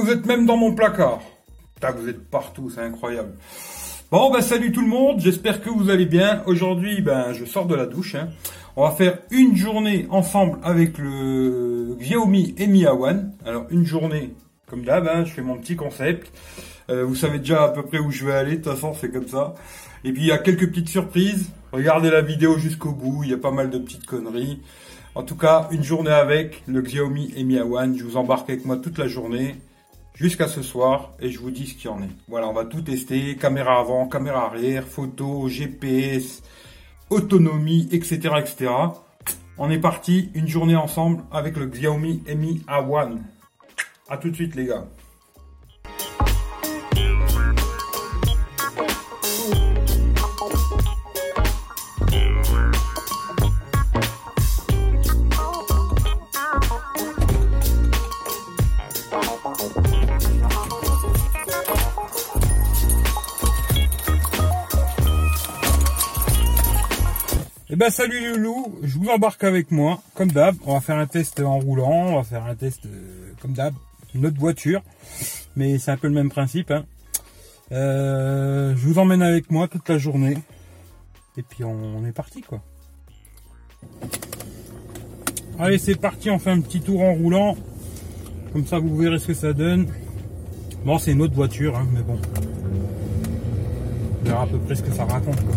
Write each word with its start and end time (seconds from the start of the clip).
vous 0.00 0.10
êtes 0.10 0.26
même 0.26 0.46
dans 0.46 0.56
mon 0.56 0.74
placard. 0.74 1.20
Putain, 1.74 1.90
vous 1.92 2.08
êtes 2.08 2.28
partout, 2.30 2.70
c'est 2.70 2.80
incroyable. 2.80 3.32
Bon, 4.10 4.30
ben 4.30 4.42
salut 4.42 4.72
tout 4.72 4.82
le 4.82 4.88
monde, 4.88 5.20
j'espère 5.20 5.62
que 5.62 5.70
vous 5.70 5.88
allez 5.88 6.04
bien. 6.04 6.42
Aujourd'hui, 6.46 7.00
ben 7.00 7.32
je 7.32 7.46
sors 7.46 7.66
de 7.66 7.74
la 7.74 7.86
douche. 7.86 8.14
Hein. 8.14 8.28
On 8.76 8.84
va 8.84 8.90
faire 8.90 9.18
une 9.30 9.56
journée 9.56 10.06
ensemble 10.10 10.58
avec 10.62 10.98
le 10.98 11.96
Xiaomi 11.98 12.54
Mi 12.58 12.84
A1. 12.84 13.30
Alors 13.46 13.66
une 13.70 13.86
journée, 13.86 14.34
comme 14.66 14.84
d'hab, 14.84 15.08
hein, 15.08 15.24
je 15.24 15.32
fais 15.32 15.40
mon 15.40 15.56
petit 15.56 15.76
concept. 15.76 16.30
Euh, 16.90 17.04
vous 17.04 17.14
savez 17.14 17.38
déjà 17.38 17.64
à 17.64 17.68
peu 17.70 17.82
près 17.82 17.98
où 17.98 18.10
je 18.10 18.26
vais 18.26 18.34
aller, 18.34 18.58
de 18.58 18.62
toute 18.62 18.74
façon 18.74 18.92
c'est 18.92 19.10
comme 19.10 19.28
ça. 19.28 19.54
Et 20.04 20.12
puis 20.12 20.22
il 20.22 20.28
y 20.28 20.32
a 20.32 20.38
quelques 20.38 20.68
petites 20.68 20.90
surprises. 20.90 21.50
Regardez 21.72 22.10
la 22.10 22.20
vidéo 22.20 22.58
jusqu'au 22.58 22.92
bout, 22.92 23.24
il 23.24 23.30
y 23.30 23.34
a 23.34 23.38
pas 23.38 23.50
mal 23.50 23.70
de 23.70 23.78
petites 23.78 24.04
conneries. 24.04 24.60
En 25.14 25.22
tout 25.22 25.36
cas, 25.36 25.68
une 25.70 25.82
journée 25.82 26.10
avec 26.10 26.62
le 26.66 26.82
Xiaomi 26.82 27.32
Mi 27.44 27.56
A1. 27.56 27.96
Je 27.96 28.04
vous 28.04 28.16
embarque 28.16 28.50
avec 28.50 28.66
moi 28.66 28.76
toute 28.76 28.98
la 28.98 29.08
journée 29.08 29.56
jusqu'à 30.22 30.46
ce 30.46 30.62
soir 30.62 31.14
et 31.18 31.30
je 31.30 31.40
vous 31.40 31.50
dis 31.50 31.66
ce 31.66 31.74
qu'il 31.74 31.86
y 31.86 31.88
en 31.88 32.00
est. 32.00 32.08
Voilà, 32.28 32.48
on 32.48 32.52
va 32.52 32.64
tout 32.64 32.80
tester, 32.80 33.34
caméra 33.34 33.80
avant, 33.80 34.06
caméra 34.06 34.46
arrière, 34.46 34.86
photo, 34.86 35.48
GPS, 35.48 36.44
autonomie, 37.10 37.88
etc. 37.90 38.36
etc. 38.38 38.70
On 39.58 39.68
est 39.68 39.80
parti, 39.80 40.30
une 40.34 40.46
journée 40.46 40.76
ensemble 40.76 41.24
avec 41.32 41.56
le 41.56 41.66
Xiaomi 41.66 42.22
Mi 42.36 42.62
A1. 42.68 43.18
A 44.08 44.16
tout 44.16 44.30
de 44.30 44.36
suite 44.36 44.54
les 44.54 44.66
gars. 44.66 44.86
Eh 67.74 67.76
ben 67.76 67.88
salut 67.88 68.34
Loulou, 68.36 68.80
je 68.82 68.98
vous 68.98 69.08
embarque 69.08 69.42
avec 69.44 69.70
moi, 69.70 70.02
comme 70.14 70.30
d'hab. 70.30 70.54
On 70.66 70.74
va 70.74 70.82
faire 70.82 70.98
un 70.98 71.06
test 71.06 71.40
en 71.40 71.58
roulant, 71.58 72.08
on 72.08 72.16
va 72.16 72.22
faire 72.22 72.44
un 72.44 72.54
test 72.54 72.84
euh, 72.84 73.32
comme 73.40 73.54
d'hab, 73.54 73.72
notre 74.14 74.38
voiture. 74.38 74.82
Mais 75.56 75.78
c'est 75.78 75.90
un 75.90 75.96
peu 75.96 76.06
le 76.06 76.12
même 76.12 76.28
principe. 76.28 76.70
Hein. 76.70 76.84
Euh, 77.72 78.74
je 78.76 78.86
vous 78.86 78.98
emmène 78.98 79.22
avec 79.22 79.50
moi 79.50 79.68
toute 79.68 79.88
la 79.88 79.96
journée. 79.96 80.36
Et 81.38 81.42
puis 81.42 81.64
on, 81.64 82.04
est 82.04 82.12
parti 82.12 82.42
quoi. 82.42 82.60
Allez 85.58 85.78
c'est 85.78 85.94
parti, 85.94 86.28
on 86.28 86.38
fait 86.38 86.50
un 86.50 86.60
petit 86.60 86.82
tour 86.82 87.00
en 87.00 87.14
roulant. 87.14 87.56
Comme 88.52 88.66
ça 88.66 88.80
vous 88.80 88.94
verrez 88.98 89.18
ce 89.18 89.28
que 89.28 89.34
ça 89.34 89.54
donne. 89.54 89.88
Bon 90.84 90.98
c'est 90.98 91.12
une 91.12 91.22
autre 91.22 91.34
voiture, 91.34 91.74
hein, 91.78 91.86
mais 91.94 92.02
bon. 92.02 92.20
On 94.20 94.24
verra 94.26 94.42
à 94.42 94.46
peu 94.46 94.58
près 94.58 94.74
ce 94.74 94.82
que 94.82 94.92
ça 94.92 95.06
raconte 95.06 95.42
quoi. 95.42 95.54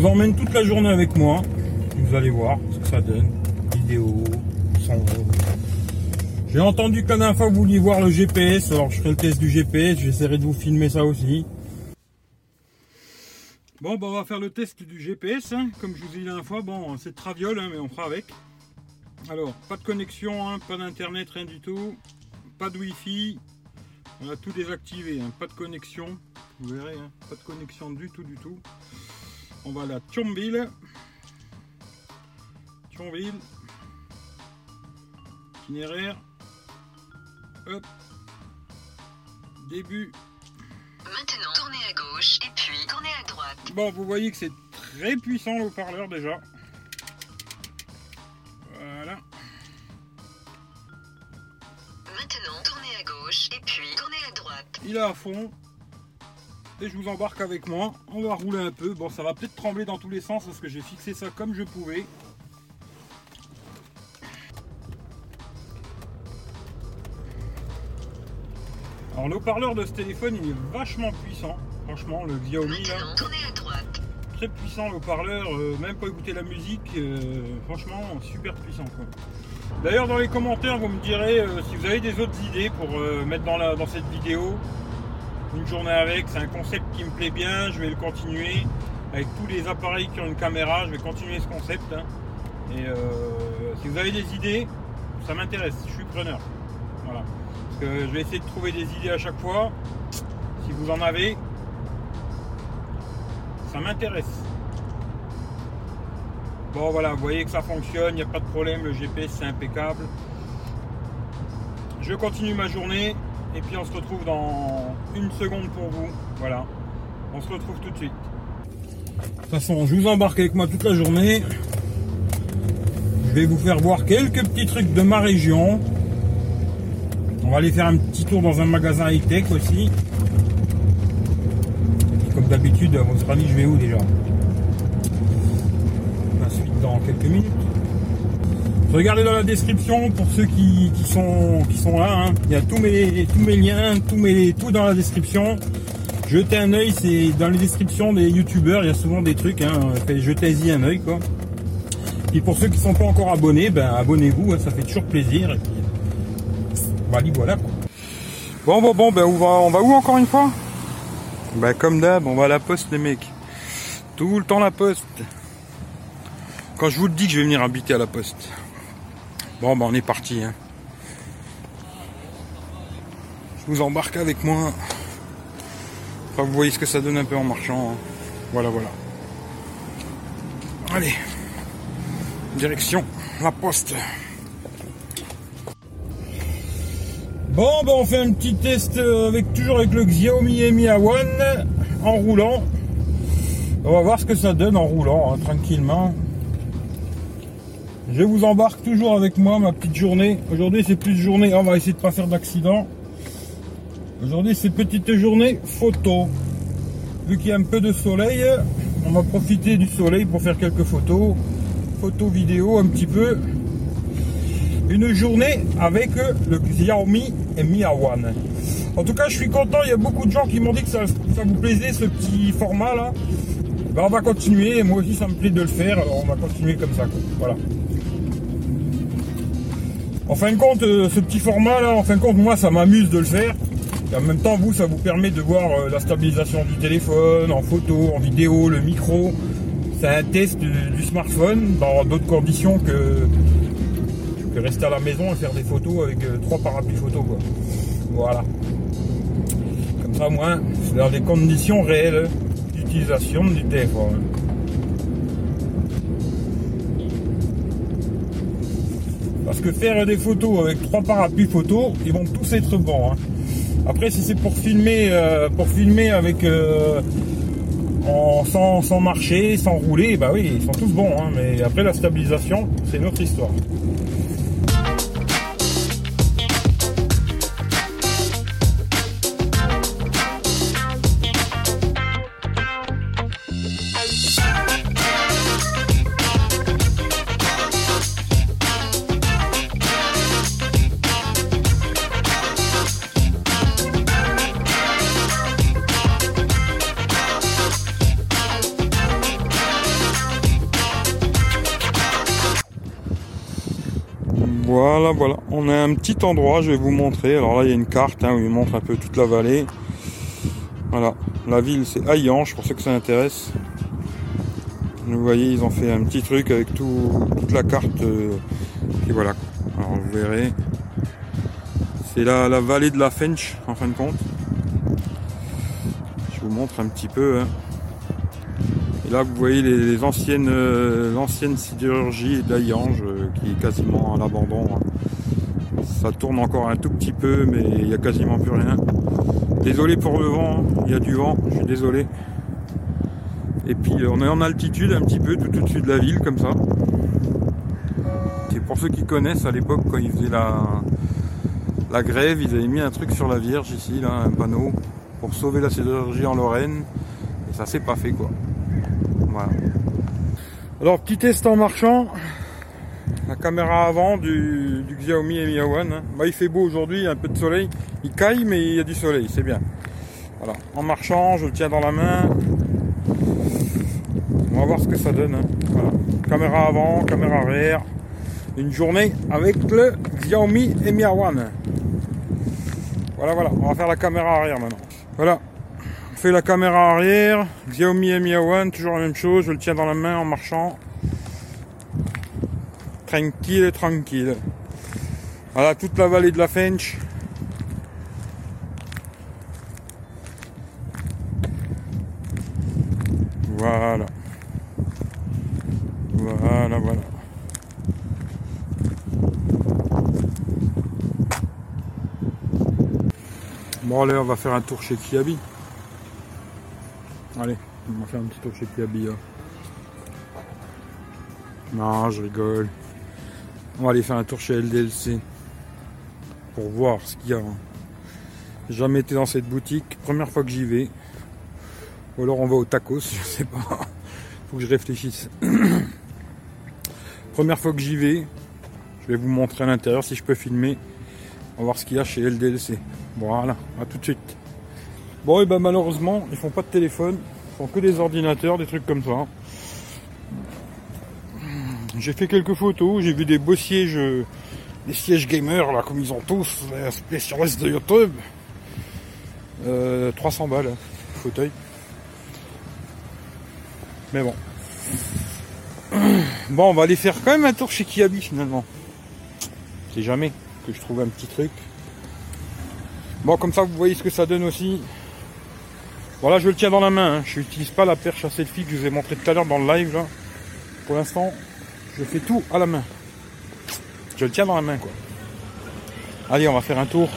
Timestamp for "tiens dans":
371.52-371.80, 389.56-389.86, 476.54-476.80, 484.30-484.54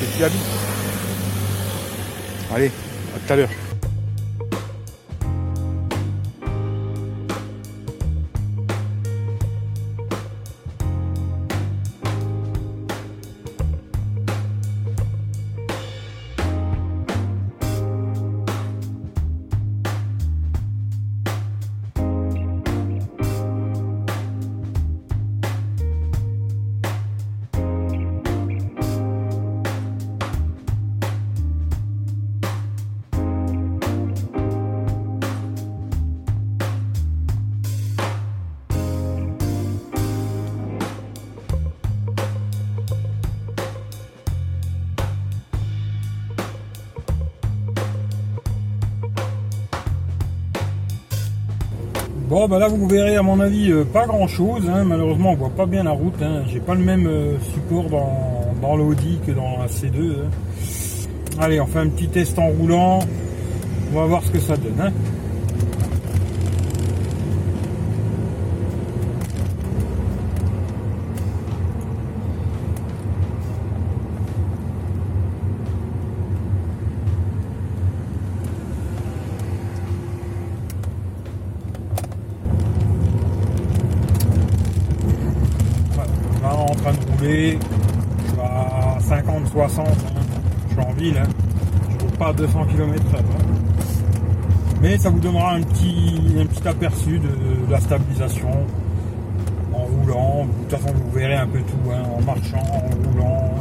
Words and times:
C'est 0.00 0.16
qui 0.16 0.24
habite. 0.24 0.40
Allez, 2.54 2.66
à 3.14 3.18
tout 3.26 3.32
à 3.32 3.36
l'heure. 3.36 3.48
Bon, 52.28 52.46
bah 52.46 52.58
là, 52.58 52.68
vous 52.68 52.86
verrez, 52.86 53.16
à 53.16 53.22
mon 53.22 53.40
avis, 53.40 53.72
euh, 53.72 53.84
pas 53.84 54.06
grand 54.06 54.26
chose. 54.28 54.68
hein. 54.68 54.84
Malheureusement, 54.84 55.32
on 55.32 55.36
voit 55.36 55.48
pas 55.50 55.64
bien 55.66 55.82
la 55.84 55.92
route. 55.92 56.20
Hein. 56.22 56.42
J'ai 56.48 56.60
pas 56.60 56.74
le 56.74 56.84
même 56.84 57.06
euh, 57.06 57.38
support 57.54 57.84
dans, 57.88 58.76
l'Audi 58.76 59.18
que 59.26 59.32
dans 59.32 59.56
la 59.58 59.66
C2. 59.66 60.12
hein. 60.12 60.28
Allez, 61.40 61.58
on 61.60 61.66
fait 61.66 61.78
un 61.78 61.88
petit 61.88 62.08
test 62.08 62.38
en 62.38 62.48
roulant. 62.48 62.98
On 63.92 63.98
va 63.98 64.04
voir 64.06 64.22
ce 64.24 64.30
que 64.30 64.38
ça 64.40 64.56
donne. 64.58 64.78
hein. 64.80 64.92
Voilà. 85.92 86.10
Là, 86.42 87.07
suis 87.18 87.58
à 88.42 88.98
50-60. 89.00 89.80
hein. 89.80 89.84
Je 90.68 90.74
suis 90.74 90.82
en 90.82 90.92
ville, 90.92 91.18
hein. 91.18 91.28
je 91.90 92.04
roule 92.04 92.12
pas 92.18 92.28
à 92.28 92.32
200 92.32 92.66
km 92.66 93.02
Mais 94.80 94.96
ça 94.98 95.10
vous 95.10 95.18
donnera 95.18 95.54
un 95.54 95.62
petit, 95.62 96.20
un 96.38 96.46
petit 96.46 96.68
aperçu 96.68 97.18
de, 97.18 97.28
de 97.66 97.70
la 97.70 97.80
stabilisation 97.80 98.48
en 99.74 99.78
roulant. 99.78 100.46
De 100.46 100.70
toute 100.70 100.80
façon, 100.80 100.94
vous 100.94 101.10
verrez 101.18 101.36
un 101.36 101.46
peu 101.46 101.58
tout, 101.60 101.90
hein, 101.92 102.02
en 102.16 102.22
marchant, 102.22 102.62
en 102.72 103.10
roulant, 103.10 103.54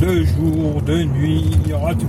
de 0.00 0.22
jour, 0.24 0.82
de 0.82 1.02
nuit, 1.04 1.50
il 1.64 1.70
y 1.70 1.72
aura 1.72 1.94
tout. 1.94 2.06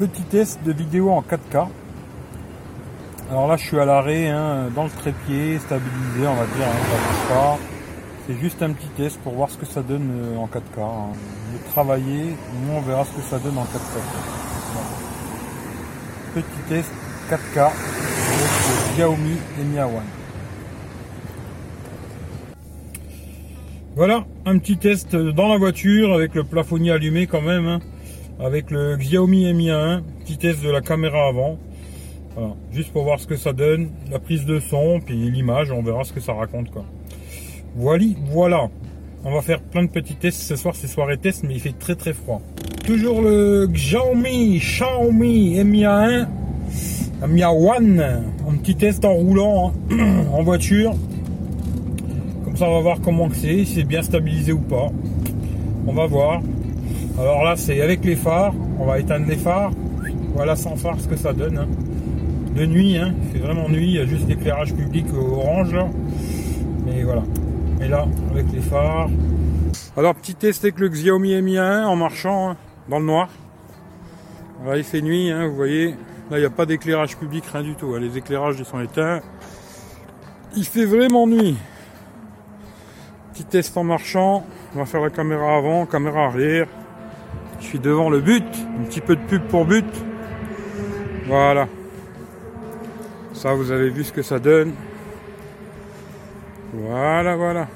Petit 0.00 0.22
test 0.22 0.58
de 0.64 0.72
vidéo 0.72 1.10
en 1.10 1.20
4K. 1.20 1.68
Alors 3.30 3.46
là, 3.48 3.58
je 3.58 3.64
suis 3.66 3.78
à 3.78 3.84
l'arrêt, 3.84 4.28
hein, 4.28 4.68
dans 4.74 4.84
le 4.84 4.88
trépied, 4.90 5.58
stabilisé, 5.58 6.26
on 6.26 6.34
va 6.36 6.46
dire. 6.46 6.66
hein. 7.34 7.56
C'est 8.26 8.38
juste 8.40 8.62
un 8.62 8.72
petit 8.72 8.88
test 8.96 9.20
pour 9.20 9.34
voir 9.34 9.50
ce 9.50 9.58
que 9.58 9.66
ça 9.66 9.82
donne 9.82 10.10
euh, 10.10 10.38
en 10.38 10.46
4K. 10.46 10.80
hein. 10.80 11.12
De 11.52 11.70
travailler, 11.70 12.34
nous 12.64 12.72
on 12.72 12.80
verra 12.80 13.04
ce 13.04 13.10
que 13.10 13.20
ça 13.20 13.38
donne 13.38 13.58
en 13.58 13.64
4K. 13.64 14.00
Voilà. 14.72 14.88
Petit 16.34 16.62
test 16.70 16.90
4K 17.28 17.60
avec 17.60 17.70
le 18.68 18.94
Xiaomi 18.94 19.36
Mi 19.58 19.76
A1. 19.76 20.00
Voilà, 23.96 24.24
un 24.46 24.56
petit 24.56 24.78
test 24.78 25.14
dans 25.14 25.48
la 25.48 25.58
voiture 25.58 26.14
avec 26.14 26.34
le 26.34 26.44
plafonnier 26.44 26.92
allumé 26.92 27.26
quand 27.26 27.42
même. 27.42 27.80
Avec 28.42 28.70
le 28.70 28.96
Xiaomi 28.96 29.52
Mi 29.52 29.68
A1, 29.68 30.02
petit 30.20 30.38
test 30.38 30.62
de 30.62 30.70
la 30.70 30.80
caméra 30.80 31.28
avant. 31.28 31.58
Juste 32.72 32.92
pour 32.92 33.04
voir 33.04 33.20
ce 33.20 33.26
que 33.26 33.36
ça 33.36 33.52
donne, 33.52 33.90
la 34.10 34.18
prise 34.18 34.46
de 34.46 34.60
son, 34.60 35.00
puis 35.04 35.30
l'image, 35.30 35.70
on 35.70 35.82
verra 35.82 36.04
ce 36.04 36.12
que 36.12 36.20
ça 36.20 36.32
raconte 36.32 36.70
quoi. 36.70 36.84
Voilà, 37.76 38.04
voilà. 38.30 38.68
On 39.24 39.32
va 39.32 39.42
faire 39.42 39.60
plein 39.60 39.82
de 39.82 39.90
petits 39.90 40.14
tests 40.14 40.40
ce 40.40 40.56
soir, 40.56 40.74
c'est 40.74 40.86
soirée 40.86 41.18
test, 41.18 41.44
mais 41.46 41.54
il 41.54 41.60
fait 41.60 41.78
très 41.78 41.94
très 41.94 42.14
froid. 42.14 42.40
Toujours 42.86 43.20
le 43.20 43.66
Xiaomi, 43.66 44.58
Xiaomi 44.58 45.62
Mi 45.62 45.82
A1, 45.82 46.26
Mi 47.28 47.42
A1, 47.42 48.00
un 48.00 48.56
petit 48.56 48.76
test 48.76 49.04
en 49.04 49.12
roulant, 49.12 49.74
hein, 49.90 50.24
en 50.32 50.42
voiture. 50.42 50.94
Comme 52.44 52.56
ça, 52.56 52.66
on 52.66 52.76
va 52.76 52.80
voir 52.80 53.00
comment 53.02 53.28
c'est, 53.34 53.66
si 53.66 53.66
c'est 53.66 53.84
bien 53.84 54.00
stabilisé 54.00 54.52
ou 54.52 54.60
pas. 54.60 54.88
On 55.86 55.92
va 55.92 56.06
voir. 56.06 56.40
Alors 57.20 57.44
là, 57.44 57.54
c'est 57.54 57.82
avec 57.82 58.02
les 58.02 58.16
phares. 58.16 58.54
On 58.78 58.86
va 58.86 58.98
éteindre 58.98 59.26
les 59.26 59.36
phares. 59.36 59.72
Voilà 60.34 60.56
sans 60.56 60.74
phare 60.76 60.98
ce 60.98 61.06
que 61.06 61.16
ça 61.16 61.34
donne. 61.34 61.58
hein. 61.58 61.68
De 62.56 62.64
nuit, 62.64 62.96
hein. 62.96 63.14
il 63.22 63.28
fait 63.32 63.44
vraiment 63.46 63.68
nuit. 63.68 63.88
Il 63.88 63.96
y 63.96 63.98
a 63.98 64.06
juste 64.06 64.26
l'éclairage 64.26 64.74
public 64.74 65.04
orange 65.14 65.74
là. 65.74 65.86
Mais 66.86 67.02
voilà. 67.02 67.22
Et 67.82 67.88
là, 67.88 68.06
avec 68.30 68.46
les 68.52 68.60
phares. 68.60 69.10
Alors, 69.98 70.14
petit 70.14 70.34
test 70.34 70.64
avec 70.64 70.78
le 70.78 70.88
Xiaomi 70.88 71.40
Mi 71.42 71.56
A1 71.56 71.84
en 71.84 71.94
marchant 71.94 72.50
hein, 72.50 72.56
dans 72.88 72.98
le 72.98 73.04
noir. 73.04 73.28
Là, 74.66 74.78
il 74.78 74.84
fait 74.84 75.02
nuit, 75.02 75.30
hein, 75.30 75.46
vous 75.46 75.56
voyez. 75.56 75.88
Là, 76.30 76.38
il 76.38 76.40
n'y 76.40 76.46
a 76.46 76.50
pas 76.50 76.64
d'éclairage 76.64 77.18
public, 77.18 77.44
rien 77.52 77.62
du 77.62 77.74
tout. 77.74 77.94
Les 77.96 78.16
éclairages 78.16 78.56
ils 78.58 78.64
sont 78.64 78.80
éteints. 78.80 79.20
Il 80.56 80.64
fait 80.64 80.86
vraiment 80.86 81.26
nuit. 81.26 81.58
Petit 83.34 83.44
test 83.44 83.76
en 83.76 83.84
marchant. 83.84 84.44
On 84.74 84.78
va 84.78 84.86
faire 84.86 85.02
la 85.02 85.10
caméra 85.10 85.56
avant, 85.56 85.84
caméra 85.84 86.24
arrière. 86.26 86.66
Je 87.60 87.66
suis 87.66 87.78
devant 87.78 88.10
le 88.10 88.20
but. 88.20 88.44
Un 88.80 88.84
petit 88.84 89.00
peu 89.00 89.16
de 89.16 89.22
pub 89.22 89.42
pour 89.48 89.64
but. 89.64 89.86
Voilà. 91.26 91.68
Ça, 93.32 93.54
vous 93.54 93.70
avez 93.70 93.90
vu 93.90 94.04
ce 94.04 94.12
que 94.12 94.22
ça 94.22 94.38
donne. 94.38 94.72
Voilà, 96.74 97.36
voilà. 97.36 97.68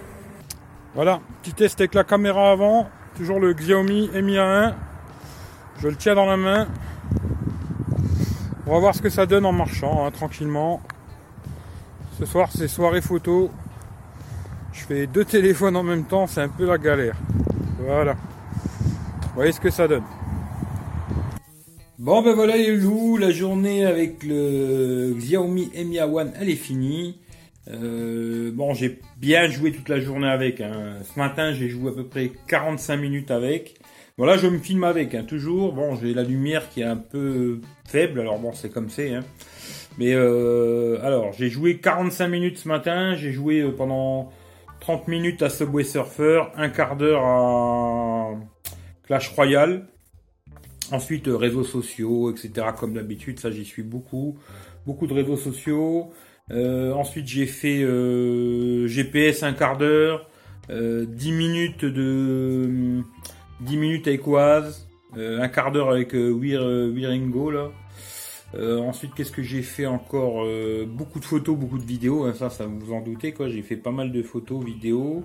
Voilà, 0.95 1.21
petit 1.43 1.53
test 1.53 1.81
avec 1.81 1.95
la 1.95 2.05
caméra 2.05 2.51
avant. 2.51 2.89
Toujours 3.17 3.41
le 3.41 3.53
Xiaomi 3.53 4.11
Mi 4.15 4.35
A1. 4.35 4.75
Je 5.81 5.89
le 5.89 5.97
tiens 5.97 6.15
dans 6.15 6.27
la 6.27 6.37
main. 6.37 6.69
On 8.67 8.73
va 8.73 8.79
voir 8.79 8.95
ce 8.95 9.03
que 9.03 9.11
ça 9.11 9.27
donne 9.27 9.45
en 9.45 9.53
marchant, 9.53 10.07
hein, 10.07 10.11
tranquillement. 10.11 10.81
Ce 12.19 12.25
soir, 12.27 12.49
c'est 12.55 12.69
soirée 12.69 13.01
photo. 13.01 13.51
Je 14.73 14.85
fais 14.85 15.07
deux 15.07 15.25
téléphones 15.25 15.77
en 15.77 15.83
même 15.83 16.05
temps, 16.05 16.27
c'est 16.27 16.41
un 16.41 16.49
peu 16.49 16.67
la 16.67 16.79
galère. 16.79 17.17
Voilà. 17.81 18.15
Voyez 19.35 19.53
ce 19.53 19.61
que 19.61 19.71
ça 19.71 19.89
donne. 19.89 20.05
Bon 21.99 22.23
ben 22.23 22.35
voilà 22.35 22.57
les 22.57 22.77
loups, 22.77 23.17
la 23.17 23.31
journée 23.31 23.85
avec 23.85 24.23
le 24.23 25.15
Xiaomi 25.17 25.71
Mi 25.85 25.97
A1 25.97 26.33
elle 26.41 26.51
est 26.51 26.55
finie. 26.55 27.19
Euh, 27.71 28.51
bon 28.53 28.75
j'ai 28.75 29.01
bien 29.17 29.49
joué 29.49 29.73
toute 29.73 29.89
la 29.89 30.01
journée 30.01 30.29
avec. 30.29 30.61
hein. 30.61 30.97
Ce 31.03 31.19
matin 31.19 31.53
j'ai 31.53 31.69
joué 31.69 31.91
à 31.91 31.95
peu 31.95 32.05
près 32.05 32.31
45 32.49 32.97
minutes 32.97 33.31
avec. 33.31 33.75
Voilà 34.19 34.37
je 34.37 34.47
me 34.47 34.59
filme 34.59 34.85
avec 34.85 35.15
hein, 35.15 35.25
toujours. 35.27 35.73
Bon 35.73 35.97
j'ai 35.97 36.15
la 36.15 36.23
lumière 36.23 36.69
qui 36.69 36.83
est 36.83 36.85
un 36.85 36.97
peu 36.97 37.61
faible, 37.89 38.21
alors 38.21 38.39
bon 38.39 38.53
c'est 38.53 38.73
comme 38.73 38.89
c'est. 38.91 39.15
Hein. 39.15 39.25
Mais 39.99 40.13
euh, 40.15 40.99
alors 41.03 41.33
j'ai 41.33 41.49
joué 41.49 41.79
45 41.79 42.29
minutes 42.29 42.59
ce 42.59 42.69
matin, 42.69 43.15
j'ai 43.17 43.33
joué 43.33 43.61
euh, 43.61 43.71
pendant 43.71 44.31
30 44.81 45.09
minutes 45.09 45.43
à 45.43 45.49
Subway 45.49 45.85
Surfer, 45.85 46.43
un 46.57 46.69
quart 46.69 46.97
d'heure 46.97 47.23
à 47.25 48.24
Clash 49.07 49.29
Royale. 49.29 49.87
Ensuite, 50.93 51.29
euh, 51.29 51.37
réseaux 51.37 51.65
sociaux, 51.65 52.31
etc. 52.31 52.69
Comme 52.79 52.95
d'habitude, 52.95 53.41
ça 53.41 53.51
j'y 53.51 53.65
suis 53.65 53.83
beaucoup. 53.83 54.37
Beaucoup 54.87 55.07
de 55.07 55.15
réseaux 55.15 55.37
sociaux. 55.37 56.13
Euh, 56.51 56.93
ensuite, 56.93 57.27
j'ai 57.27 57.47
fait 57.47 57.83
euh, 57.83 58.87
GPS 58.87 59.43
un 59.43 59.53
quart 59.53 59.79
d'heure. 59.79 60.29
Euh, 60.71 61.05
10 61.07 61.33
minutes 61.33 61.85
de 61.85 62.65
hum, 62.67 63.05
10 63.61 63.77
minutes 63.77 64.09
avec 64.09 64.27
Oaz. 64.27 64.87
un 65.17 65.49
quart 65.49 65.73
d'heure 65.73 65.91
avec 65.91 66.13
Weir, 66.15 66.63
Wiringo 66.63 67.51
là. 67.51 67.71
Ensuite, 68.57 69.15
qu'est-ce 69.15 69.33
que 69.33 69.43
j'ai 69.43 69.63
fait 69.63 69.87
encore 69.87 70.47
Beaucoup 70.87 71.19
de 71.19 71.25
photos, 71.25 71.57
beaucoup 71.57 71.79
de 71.79 71.85
vidéos. 71.85 72.25
Hein, 72.25 72.35
ça, 72.35 72.51
ça 72.51 72.67
vous 72.67 72.93
en 72.93 73.01
doutez 73.01 73.33
quoi. 73.33 73.49
J'ai 73.49 73.63
fait 73.63 73.77
pas 73.77 73.91
mal 73.91 74.13
de 74.13 74.23
photos, 74.23 74.65
vidéos. 74.65 75.25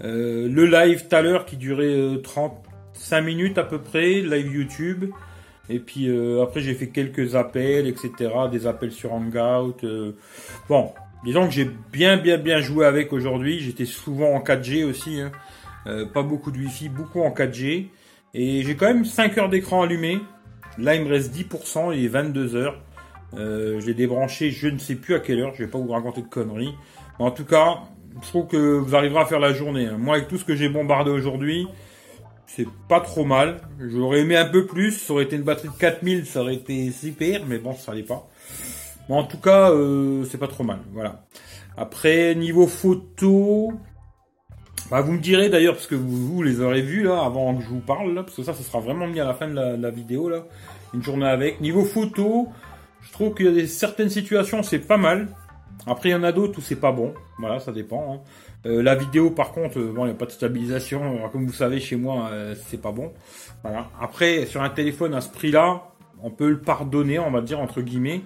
Le 0.00 0.64
live 0.64 1.06
tout 1.08 1.16
à 1.16 1.22
l'heure 1.22 1.44
qui 1.44 1.56
durait 1.56 2.20
30, 2.22 2.62
5 2.96 3.20
minutes 3.22 3.58
à 3.58 3.64
peu 3.64 3.78
près, 3.78 4.20
live 4.20 4.52
YouTube. 4.52 5.06
Et 5.68 5.78
puis 5.78 6.08
euh, 6.08 6.42
après, 6.42 6.60
j'ai 6.60 6.74
fait 6.74 6.88
quelques 6.88 7.34
appels, 7.34 7.86
etc. 7.86 8.10
Des 8.50 8.66
appels 8.66 8.92
sur 8.92 9.12
Hangout. 9.12 9.82
Euh, 9.84 10.12
bon, 10.68 10.92
disons 11.24 11.46
que 11.46 11.52
j'ai 11.52 11.68
bien, 11.92 12.16
bien, 12.16 12.38
bien 12.38 12.60
joué 12.60 12.86
avec 12.86 13.12
aujourd'hui. 13.12 13.60
J'étais 13.60 13.84
souvent 13.84 14.34
en 14.34 14.40
4G 14.40 14.84
aussi. 14.84 15.20
Hein. 15.20 15.32
Euh, 15.86 16.06
pas 16.06 16.22
beaucoup 16.22 16.50
de 16.50 16.58
Wi-Fi, 16.58 16.88
beaucoup 16.88 17.20
en 17.22 17.30
4G. 17.30 17.88
Et 18.34 18.62
j'ai 18.62 18.76
quand 18.76 18.86
même 18.86 19.04
5 19.04 19.38
heures 19.38 19.48
d'écran 19.48 19.82
allumé. 19.82 20.18
Là, 20.78 20.94
il 20.94 21.04
me 21.04 21.08
reste 21.08 21.34
10%, 21.34 21.96
il 21.96 22.04
est 22.04 22.08
22 22.08 22.54
heures. 22.54 22.82
je 23.32 23.84
l'ai 23.86 23.94
débranché, 23.94 24.50
je 24.50 24.68
ne 24.68 24.78
sais 24.78 24.94
plus 24.94 25.14
à 25.14 25.20
quelle 25.20 25.40
heure. 25.40 25.54
Je 25.54 25.64
vais 25.64 25.70
pas 25.70 25.78
vous 25.78 25.88
raconter 25.88 26.20
de 26.20 26.26
conneries. 26.26 26.74
En 27.18 27.30
tout 27.30 27.46
cas, 27.46 27.78
je 28.22 28.28
trouve 28.28 28.46
que 28.46 28.56
vous 28.56 28.94
arriverez 28.94 29.20
à 29.20 29.24
faire 29.24 29.40
la 29.40 29.54
journée. 29.54 29.86
Hein. 29.86 29.96
Moi, 29.98 30.16
avec 30.16 30.28
tout 30.28 30.36
ce 30.36 30.44
que 30.44 30.54
j'ai 30.54 30.68
bombardé 30.68 31.10
aujourd'hui, 31.10 31.66
c'est 32.46 32.68
pas 32.88 33.00
trop 33.00 33.24
mal. 33.24 33.60
J'aurais 33.80 34.20
aimé 34.20 34.36
un 34.36 34.46
peu 34.46 34.66
plus, 34.66 34.92
ça 34.92 35.12
aurait 35.12 35.24
été 35.24 35.36
une 35.36 35.42
batterie 35.42 35.68
de 35.68 35.74
4000, 35.74 36.26
ça 36.26 36.40
aurait 36.40 36.54
été 36.54 36.90
super, 36.90 37.42
mais 37.46 37.58
bon, 37.58 37.74
ça 37.74 37.92
allait 37.92 38.02
pas. 38.02 38.28
Mais 39.08 39.14
en 39.14 39.24
tout 39.24 39.38
cas, 39.38 39.70
euh, 39.70 40.24
c'est 40.24 40.38
pas 40.38 40.48
trop 40.48 40.64
mal, 40.64 40.78
voilà. 40.92 41.24
Après, 41.76 42.34
niveau 42.34 42.66
photo, 42.66 43.72
bah, 44.90 45.00
vous 45.00 45.12
me 45.12 45.18
direz 45.18 45.48
d'ailleurs, 45.48 45.74
parce 45.74 45.86
que 45.86 45.94
vous, 45.94 46.42
les 46.42 46.60
aurez 46.60 46.80
vus 46.80 47.02
là, 47.02 47.22
avant 47.22 47.54
que 47.54 47.62
je 47.62 47.68
vous 47.68 47.80
parle, 47.80 48.14
parce 48.14 48.36
que 48.36 48.42
ça, 48.42 48.54
ça 48.54 48.62
sera 48.62 48.80
vraiment 48.80 49.06
mis 49.06 49.20
à 49.20 49.24
la 49.24 49.34
fin 49.34 49.48
de 49.48 49.54
la, 49.54 49.90
vidéo, 49.90 50.28
là. 50.28 50.44
Une 50.94 51.02
journée 51.02 51.26
avec. 51.26 51.60
Niveau 51.60 51.84
photo, 51.84 52.48
je 53.02 53.12
trouve 53.12 53.34
qu'il 53.34 53.54
y 53.54 53.60
a 53.60 53.66
certaines 53.66 54.08
situations, 54.08 54.62
c'est 54.62 54.78
pas 54.78 54.96
mal. 54.96 55.28
Après, 55.86 56.08
il 56.10 56.12
y 56.12 56.14
en 56.14 56.22
a 56.22 56.32
d'autres 56.32 56.58
où 56.58 56.62
c'est 56.62 56.80
pas 56.80 56.92
bon. 56.92 57.12
Voilà, 57.38 57.60
ça 57.60 57.72
dépend. 57.72 58.14
hein. 58.14 58.20
Euh, 58.66 58.82
la 58.82 58.96
vidéo, 58.96 59.30
par 59.30 59.52
contre, 59.52 59.78
euh, 59.78 59.92
bon, 59.92 60.04
il 60.04 60.08
n'y 60.08 60.14
a 60.14 60.18
pas 60.18 60.26
de 60.26 60.32
stabilisation. 60.32 61.18
Alors, 61.18 61.30
comme 61.30 61.46
vous 61.46 61.52
savez, 61.52 61.78
chez 61.78 61.96
moi, 61.96 62.30
euh, 62.32 62.54
c'est 62.66 62.80
pas 62.82 62.92
bon. 62.92 63.12
Voilà. 63.62 63.90
Après, 64.00 64.44
sur 64.46 64.60
un 64.62 64.70
téléphone 64.70 65.14
à 65.14 65.20
ce 65.20 65.30
prix-là, 65.30 65.84
on 66.22 66.30
peut 66.30 66.50
le 66.50 66.60
pardonner, 66.60 67.18
on 67.18 67.30
va 67.30 67.42
dire, 67.42 67.60
entre 67.60 67.80
guillemets. 67.80 68.22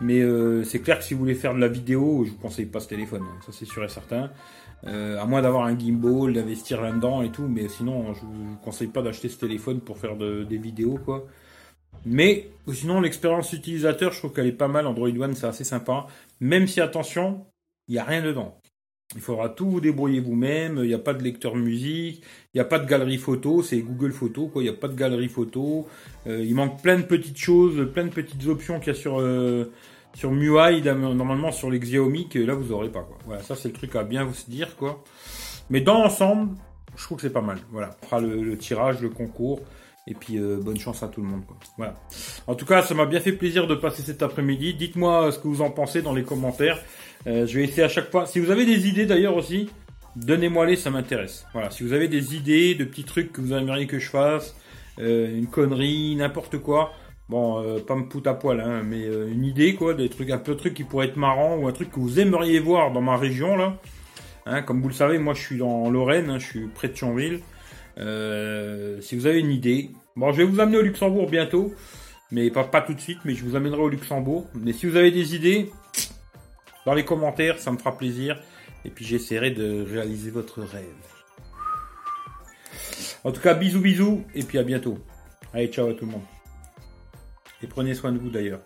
Mais 0.00 0.20
c'est 0.64 0.80
clair 0.80 0.98
que 0.98 1.04
si 1.04 1.14
vous 1.14 1.20
voulez 1.20 1.34
faire 1.36 1.54
de 1.54 1.60
la 1.60 1.68
vidéo, 1.68 2.24
je 2.24 2.30
vous 2.30 2.38
conseille 2.38 2.66
pas 2.66 2.80
ce 2.80 2.88
téléphone. 2.88 3.22
Ça, 3.46 3.52
c'est 3.52 3.66
sûr 3.66 3.84
et 3.84 3.88
certain. 3.88 4.30
À 4.84 5.24
moins 5.26 5.42
d'avoir 5.42 5.66
un 5.66 5.78
gimbal, 5.78 6.32
d'investir 6.32 6.80
là-dedans 6.80 7.22
et 7.22 7.30
tout. 7.30 7.46
Mais 7.46 7.68
sinon, 7.68 8.12
je 8.14 8.20
vous 8.20 8.56
conseille 8.64 8.88
pas 8.88 9.02
d'acheter 9.02 9.28
ce 9.28 9.38
téléphone 9.38 9.80
pour 9.80 9.98
faire 9.98 10.16
de- 10.16 10.42
des 10.42 10.58
vidéos, 10.58 10.98
quoi. 11.04 11.24
Mais 12.04 12.48
sinon, 12.72 13.00
l'expérience 13.00 13.52
utilisateur, 13.52 14.10
je 14.12 14.18
trouve 14.18 14.32
qu'elle 14.32 14.46
est 14.46 14.52
pas 14.52 14.66
mal. 14.66 14.88
Android 14.88 15.08
One, 15.08 15.34
c'est 15.34 15.46
assez 15.46 15.64
sympa. 15.64 16.06
Même 16.40 16.66
si, 16.66 16.80
attention, 16.80 17.46
il 17.86 17.92
n'y 17.92 17.98
a 18.00 18.04
rien 18.04 18.22
dedans. 18.22 18.58
Il 19.14 19.20
faudra 19.20 19.48
tout 19.48 19.68
vous 19.68 19.80
débrouiller 19.80 20.20
vous-même. 20.20 20.78
Il 20.78 20.88
n'y 20.88 20.94
a 20.94 20.98
pas 20.98 21.14
de 21.14 21.22
lecteur 21.22 21.56
musique. 21.56 22.22
Il 22.54 22.58
n'y 22.58 22.60
a 22.60 22.64
pas 22.64 22.78
de 22.78 22.86
galerie 22.86 23.18
photo. 23.18 23.62
C'est 23.62 23.78
Google 23.78 24.12
Photo, 24.12 24.48
quoi. 24.48 24.62
Il 24.62 24.66
n'y 24.66 24.70
a 24.70 24.78
pas 24.78 24.88
de 24.88 24.94
galerie 24.94 25.28
photo. 25.28 25.86
Euh, 26.26 26.42
il 26.44 26.54
manque 26.54 26.82
plein 26.82 26.96
de 26.98 27.04
petites 27.04 27.38
choses, 27.38 27.88
plein 27.92 28.04
de 28.04 28.10
petites 28.10 28.46
options 28.46 28.78
qu'il 28.78 28.92
y 28.92 28.96
a 28.96 28.98
sur, 28.98 29.20
euh, 29.20 29.70
sur 30.14 30.32
normalement 30.32 31.52
sur 31.52 31.70
les 31.70 31.78
Xiaomi, 31.78 32.28
que 32.28 32.38
là, 32.38 32.54
vous 32.54 32.72
aurez 32.72 32.88
pas, 32.88 33.02
quoi. 33.02 33.18
Voilà, 33.26 33.42
ça, 33.42 33.54
c'est 33.54 33.68
le 33.68 33.74
truc 33.74 33.94
à 33.96 34.04
bien 34.04 34.24
vous 34.24 34.34
dire, 34.48 34.76
quoi. 34.76 35.02
Mais 35.70 35.80
dans 35.80 36.02
l'ensemble, 36.02 36.56
je 36.96 37.04
trouve 37.04 37.16
que 37.16 37.22
c'est 37.22 37.32
pas 37.32 37.42
mal. 37.42 37.58
Voilà. 37.70 37.96
On 38.02 38.06
fera 38.06 38.20
le 38.20 38.56
tirage, 38.56 39.00
le 39.00 39.08
concours. 39.08 39.60
Et 40.06 40.14
puis, 40.14 40.38
euh, 40.38 40.58
bonne 40.60 40.78
chance 40.78 41.02
à 41.02 41.08
tout 41.08 41.22
le 41.22 41.28
monde, 41.28 41.46
quoi. 41.46 41.56
Voilà. 41.76 41.94
En 42.46 42.54
tout 42.54 42.66
cas, 42.66 42.82
ça 42.82 42.94
m'a 42.94 43.06
bien 43.06 43.20
fait 43.20 43.32
plaisir 43.32 43.66
de 43.66 43.74
passer 43.74 44.02
cet 44.02 44.22
après-midi. 44.22 44.74
Dites-moi 44.74 45.30
ce 45.30 45.38
que 45.38 45.46
vous 45.46 45.62
en 45.62 45.70
pensez 45.70 46.02
dans 46.02 46.14
les 46.14 46.24
commentaires. 46.24 46.80
Euh, 47.26 47.46
je 47.46 47.58
vais 47.58 47.64
essayer 47.64 47.84
à 47.84 47.88
chaque 47.88 48.10
fois. 48.10 48.26
Si 48.26 48.40
vous 48.40 48.50
avez 48.50 48.66
des 48.66 48.88
idées 48.88 49.06
d'ailleurs 49.06 49.36
aussi, 49.36 49.70
donnez-moi-les, 50.16 50.76
ça 50.76 50.90
m'intéresse. 50.90 51.46
Voilà. 51.52 51.70
Si 51.70 51.84
vous 51.84 51.92
avez 51.92 52.08
des 52.08 52.34
idées, 52.34 52.74
de 52.74 52.84
petits 52.84 53.04
trucs 53.04 53.32
que 53.32 53.40
vous 53.40 53.52
aimeriez 53.52 53.86
que 53.86 54.00
je 54.00 54.08
fasse, 54.08 54.56
euh, 54.98 55.36
une 55.36 55.46
connerie, 55.46 56.16
n'importe 56.16 56.58
quoi. 56.58 56.92
Bon, 57.28 57.62
euh, 57.62 57.78
pas 57.78 57.94
me 57.94 58.04
foutre 58.10 58.28
à 58.28 58.34
poil, 58.34 58.60
hein, 58.60 58.82
mais 58.84 59.04
euh, 59.04 59.30
une 59.32 59.44
idée, 59.44 59.74
quoi, 59.74 59.94
des 59.94 60.08
trucs, 60.08 60.30
un 60.30 60.38
peu 60.38 60.52
de 60.52 60.58
trucs 60.58 60.74
qui 60.74 60.84
pourraient 60.84 61.06
être 61.06 61.16
marrants 61.16 61.56
ou 61.56 61.66
un 61.66 61.72
truc 61.72 61.90
que 61.90 61.98
vous 62.00 62.20
aimeriez 62.20 62.58
voir 62.58 62.92
dans 62.92 63.00
ma 63.00 63.16
région 63.16 63.56
là. 63.56 63.78
Hein, 64.44 64.62
comme 64.62 64.82
vous 64.82 64.88
le 64.88 64.94
savez, 64.94 65.18
moi 65.18 65.32
je 65.34 65.40
suis 65.40 65.58
dans 65.58 65.88
Lorraine, 65.88 66.28
hein, 66.28 66.38
je 66.38 66.46
suis 66.46 66.66
près 66.66 66.88
de 66.88 66.92
Thionville. 66.92 67.40
Euh, 67.98 69.00
si 69.00 69.16
vous 69.16 69.26
avez 69.26 69.40
une 69.40 69.50
idée, 69.50 69.90
bon, 70.16 70.32
je 70.32 70.38
vais 70.38 70.44
vous 70.44 70.60
amener 70.60 70.78
au 70.78 70.82
Luxembourg 70.82 71.28
bientôt, 71.28 71.74
mais 72.30 72.50
pas, 72.50 72.64
pas 72.64 72.80
tout 72.80 72.94
de 72.94 73.00
suite, 73.00 73.18
mais 73.24 73.34
je 73.34 73.44
vous 73.44 73.56
amènerai 73.56 73.80
au 73.80 73.88
Luxembourg. 73.88 74.46
Mais 74.54 74.72
si 74.72 74.86
vous 74.86 74.96
avez 74.96 75.10
des 75.10 75.34
idées, 75.34 75.70
dans 76.86 76.94
les 76.94 77.04
commentaires, 77.04 77.58
ça 77.58 77.70
me 77.70 77.78
fera 77.78 77.96
plaisir. 77.96 78.40
Et 78.84 78.90
puis 78.90 79.04
j'essaierai 79.04 79.50
de 79.50 79.84
réaliser 79.88 80.30
votre 80.30 80.60
rêve. 80.60 80.84
En 83.24 83.30
tout 83.30 83.40
cas, 83.40 83.54
bisous 83.54 83.80
bisous, 83.80 84.24
et 84.34 84.42
puis 84.42 84.58
à 84.58 84.64
bientôt. 84.64 84.98
Allez, 85.54 85.68
ciao 85.68 85.88
à 85.88 85.94
tout 85.94 86.06
le 86.06 86.12
monde. 86.12 86.24
Et 87.62 87.68
prenez 87.68 87.94
soin 87.94 88.10
de 88.10 88.18
vous 88.18 88.30
d'ailleurs. 88.30 88.60